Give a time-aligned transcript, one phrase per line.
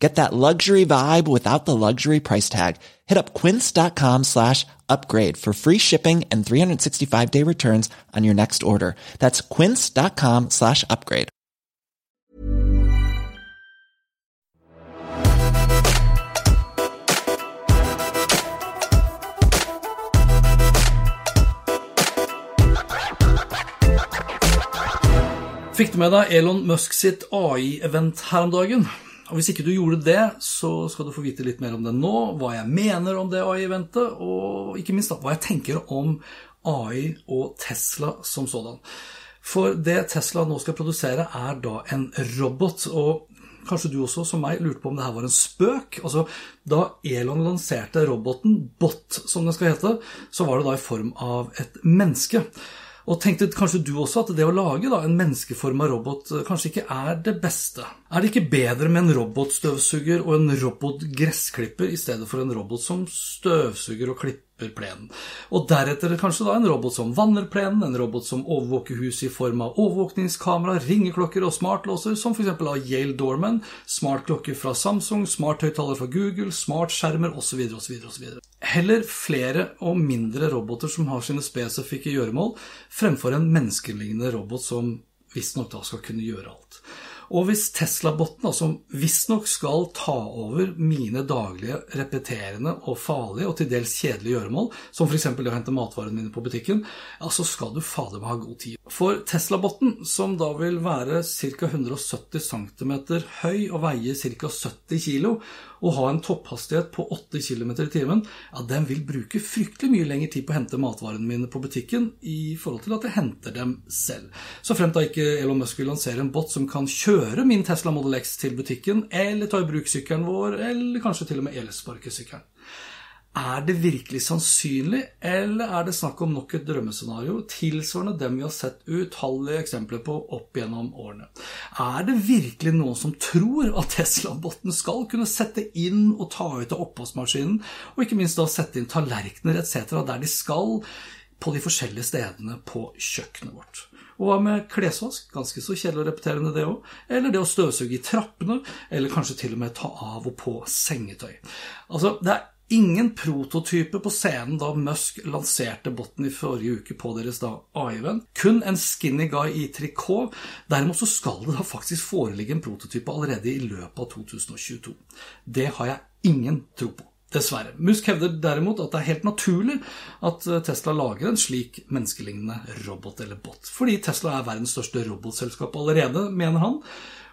[0.00, 2.76] Get that luxury vibe without the luxury price tag.
[3.06, 8.62] Hit up quince.com slash upgrade for free shipping and 365 day returns on your next
[8.62, 8.96] order.
[9.18, 11.28] That's quince.com slash upgrade.
[25.80, 28.84] Fikk du med Elon Musk sitt AI-event her om dagen?
[29.30, 31.94] Og Hvis ikke du gjorde det, så skal du få vite litt mer om det
[31.94, 36.16] nå, hva jeg mener om det AI-eventet, og ikke minst da, hva jeg tenker om
[36.66, 38.80] AI og Tesla som sådan.
[39.40, 42.88] For det Tesla nå skal produsere, er da en robot.
[42.90, 43.30] og
[43.68, 46.00] Kanskje du også, som meg, lurte på om det her var en spøk.
[46.02, 46.26] Altså,
[46.66, 49.98] Da Elon lanserte roboten, Bot som den skal hete,
[50.30, 52.44] så var det da i form av et menneske.
[53.08, 56.72] Og tenkte kanskje du også at det å lage da, en menneskeforma robot eh, kanskje
[56.72, 57.86] ikke er det beste?
[58.10, 62.84] Er det ikke bedre med en robotstøvsuger og en robotgressklipper i stedet for en robot
[62.84, 65.08] som støvsuger og klipper plenen?
[65.48, 69.32] Og deretter kanskje da en robot som vanner plenen, en robot som overvåker huset i
[69.32, 72.52] form av overvåkningskamera, ringeklokker og smartlåser, som f.eks.
[72.52, 77.64] av Yale Dorman, smartklokker fra Samsung, smarthøyttaler fra Google, smartskjermer osv.
[77.80, 78.00] osv.
[78.12, 78.40] osv.
[78.60, 82.52] Heller flere og mindre roboter som har sine spesifikke gjøremål,
[82.92, 84.98] fremfor en menneskelignende robot som
[85.34, 86.82] visstnok da skal kunne gjøre alt.
[87.30, 93.68] Og hvis Tesla-botten, som visstnok skal ta over mine daglige, repeterende og farlige og til
[93.70, 95.28] dels kjedelige gjøremål, som f.eks.
[95.38, 96.82] det å hente matvarene mine på butikken,
[97.20, 98.80] ja, så skal du fader meg ha god tid.
[98.90, 101.70] For Tesla-botten, som da vil være ca.
[101.70, 102.94] 170 cm
[103.44, 104.50] høy og veie ca.
[104.50, 105.36] 70 kg,
[105.80, 110.08] og ha en topphastighet på 8 km i timen, ja, den vil bruke fryktelig mye
[110.10, 113.54] lengre tid på å hente matvarene mine på butikken i forhold til at jeg henter
[113.54, 114.34] dem selv.
[114.66, 117.90] Så fremt da ikke Elon Musk vil lansere en bot som kan kjøre min Tesla
[117.94, 121.58] Model X til butikken, eller ta i bruk sykkelen vår, eller kanskje til og med
[121.60, 122.46] elsparkesykkelen.
[123.30, 128.42] Er det virkelig sannsynlig, eller er det snakk om nok et drømmescenario tilsvarende dem vi
[128.42, 131.28] har sett utallige eksempler på opp gjennom årene?
[131.78, 136.74] Er det virkelig noen som tror at Tesla-botten skal kunne sette inn og ta ut
[136.74, 137.60] av oppvaskmaskinen,
[137.94, 139.94] og ikke minst da sette inn tallerkener etc.
[140.02, 140.80] der de skal
[141.40, 143.86] på de forskjellige stedene på kjøkkenet vårt?
[144.20, 145.30] Og hva med klesvask?
[145.32, 146.86] Ganske så kjedelig og repeterende, det òg.
[147.08, 148.60] Eller det å støvsuge i trappene,
[148.92, 151.38] eller kanskje til og med ta av og på sengetøy.
[151.88, 157.14] Altså, det er ingen prototype på scenen da Musk lanserte botten i forrige uke på
[157.16, 158.28] deres da AI-event.
[158.36, 160.36] Kun en skinny guy i trikot.
[160.70, 164.94] Derimot så skal det da faktisk foreligge en prototype allerede i løpet av 2022.
[165.44, 167.09] Det har jeg ingen tro på.
[167.30, 167.76] Dessverre.
[167.78, 169.76] Musk hevder derimot at det er helt naturlig
[170.26, 172.56] at Tesla lager en slik menneskelignende
[172.88, 173.70] robot eller bot.
[173.70, 176.80] Fordi Tesla er verdens største robotselskap allerede, mener han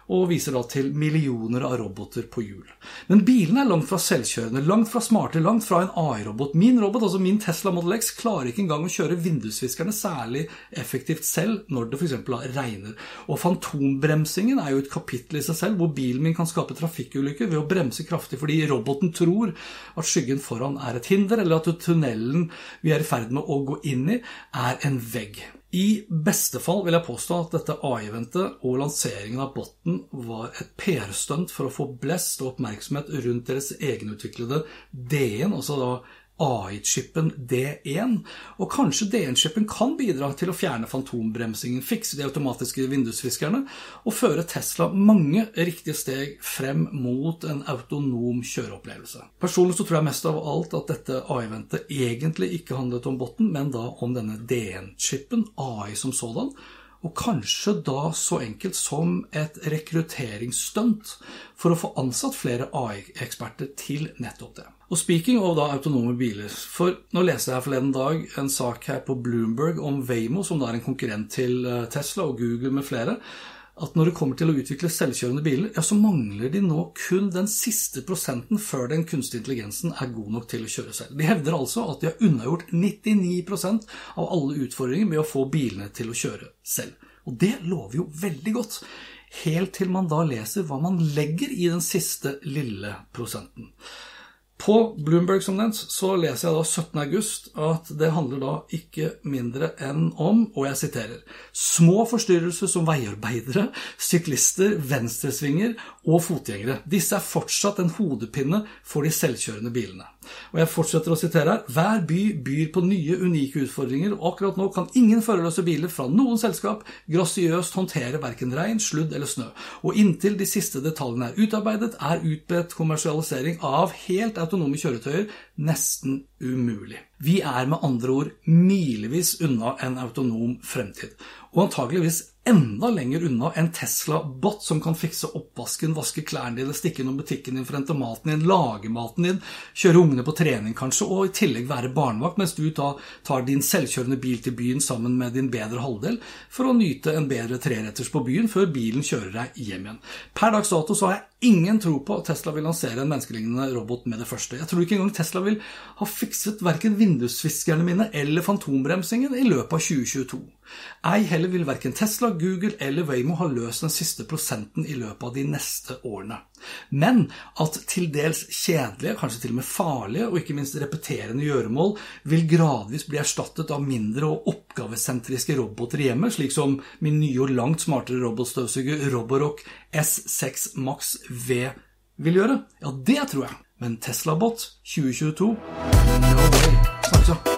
[0.08, 2.68] og viser da til millioner av roboter på hjul.
[3.10, 6.54] Men bilene er langt fra selvkjørende, langt fra smarte, langt fra en AI-robot.
[6.58, 11.28] Min robot, altså min Tesla Model X, klarer ikke engang å kjøre vindusviskerne særlig effektivt
[11.28, 12.16] selv når det f.eks.
[12.56, 12.96] regner.
[13.28, 17.50] Og fantombremsingen er jo et kapittel i seg selv, hvor bilen min kan skape trafikkulykker
[17.50, 21.84] ved å bremse kraftig fordi roboten tror at skyggen foran er et hinder, eller at
[21.84, 22.48] tunnelen
[22.80, 24.22] vi er i ferd med å gå inn i,
[24.56, 25.44] er en vegg.
[25.70, 29.98] I beste fall vil jeg påstå at dette AI-eventet og lanseringen av botten
[30.28, 34.62] var et PR-stunt for å få blest og oppmerksomhet rundt deres egenutviklede
[34.92, 35.90] DN, altså da
[36.38, 38.14] AI-chipen D1.
[38.58, 43.64] Og kanskje D1-chipen kan bidra til å fjerne fantombremsingen, fikse de automatiske vindusviskerne
[44.04, 49.24] og føre Tesla mange riktige steg frem mot en autonom kjøreopplevelse.
[49.42, 53.52] Personlig så tror jeg mest av alt at dette AI-ventet egentlig ikke handlet om botten,
[53.54, 56.54] men da om denne D1-chipen, AI som sådan.
[57.06, 61.12] Og kanskje da så enkelt som et rekrutteringsstunt
[61.58, 64.66] for å få ansatt flere AI-eksperter til nettopp det.
[64.88, 69.02] Og speaking of da autonome biler, for nå leste jeg forleden dag en sak her
[69.04, 72.86] på Bloomberg om Waymo, som da er en konkurrent til eh, Tesla og Google med
[72.88, 73.18] flere,
[73.84, 77.28] at når det kommer til å utvikle selvkjørende biler, ja, så mangler de nå kun
[77.34, 81.14] den siste prosenten før den kunstige intelligensen er god nok til å kjøre selv.
[81.18, 85.88] De hevder altså at de har unnagjort 99% av alle utfordringer med å få bilene
[85.94, 87.08] til å kjøre selv.
[87.28, 88.80] Og det lover jo veldig godt,
[89.44, 93.72] helt til man da leser hva man legger i den siste lille prosenten.
[94.58, 96.98] På Bloomberg som nevnt, så leser jeg da 17.
[97.04, 101.20] august at det handler da ikke mindre enn om, og jeg siterer,
[101.54, 103.68] små forstyrrelser som veiarbeidere,
[104.02, 105.76] syklister, venstresvinger
[106.10, 106.80] og fotgjengere.
[106.90, 110.10] Disse er fortsatt en hodepine for de selvkjørende bilene.
[110.52, 111.64] Og jeg fortsetter å sitere her.
[111.72, 116.08] Hver by byr på nye, unike utfordringer, og akkurat nå kan ingen førerløse biler fra
[116.10, 119.48] noen selskap grasiøst håndtere verken regn, sludd eller snø.
[119.82, 125.28] Og inntil de siste detaljene er utarbeidet, er utbredt kommersialisering av helt autonome kjøretøyer
[125.58, 127.00] nesten umulig.
[127.18, 131.16] Vi er med andre ord milevis unna en autonom fremtid,
[131.54, 137.02] og antageligvis enda lenger unna en Tesla-bot som kan fikse oppvasken, vaske klærne dine, stikke
[137.02, 139.40] innom butikken din, forrente maten din, lage maten din,
[139.76, 142.94] kjøre ungene på trening kanskje, og i tillegg være barnevakt mens du da
[143.26, 147.28] tar din selvkjørende bil til byen sammen med din bedre halvdel for å nyte en
[147.28, 150.02] bedre treretters på byen før bilen kjører deg hjem igjen.
[150.34, 153.68] Per dags dato så har jeg ingen tro på at Tesla vil lansere en menneskelignende
[153.74, 154.58] robot med det første.
[154.58, 155.60] Jeg tror ikke engang Tesla vil
[156.00, 160.40] ha fikset verken vindusviskerne mine eller fantombremsingen i løpet av 2022.
[161.08, 165.24] Ei heller vil verken Tesla, Google eller Waymo har løst den siste prosenten i løpet
[165.28, 166.38] av de neste årene.
[166.90, 167.26] Men
[167.62, 171.94] at til dels kjedelige, kanskje til og med farlige og ikke minst repeterende gjøremål
[172.30, 177.44] vil gradvis bli erstattet av mindre og oppgavesentriske roboter i hjemmet, slik som min nye
[177.44, 179.62] og langt smartere robotstøvsuger Roborock
[179.92, 181.68] S6 Max V
[182.18, 183.60] vil gjøre, ja, det tror jeg.
[183.78, 186.74] Men Tesla-bot 2022 no way.
[187.08, 187.57] Snakkes, ja.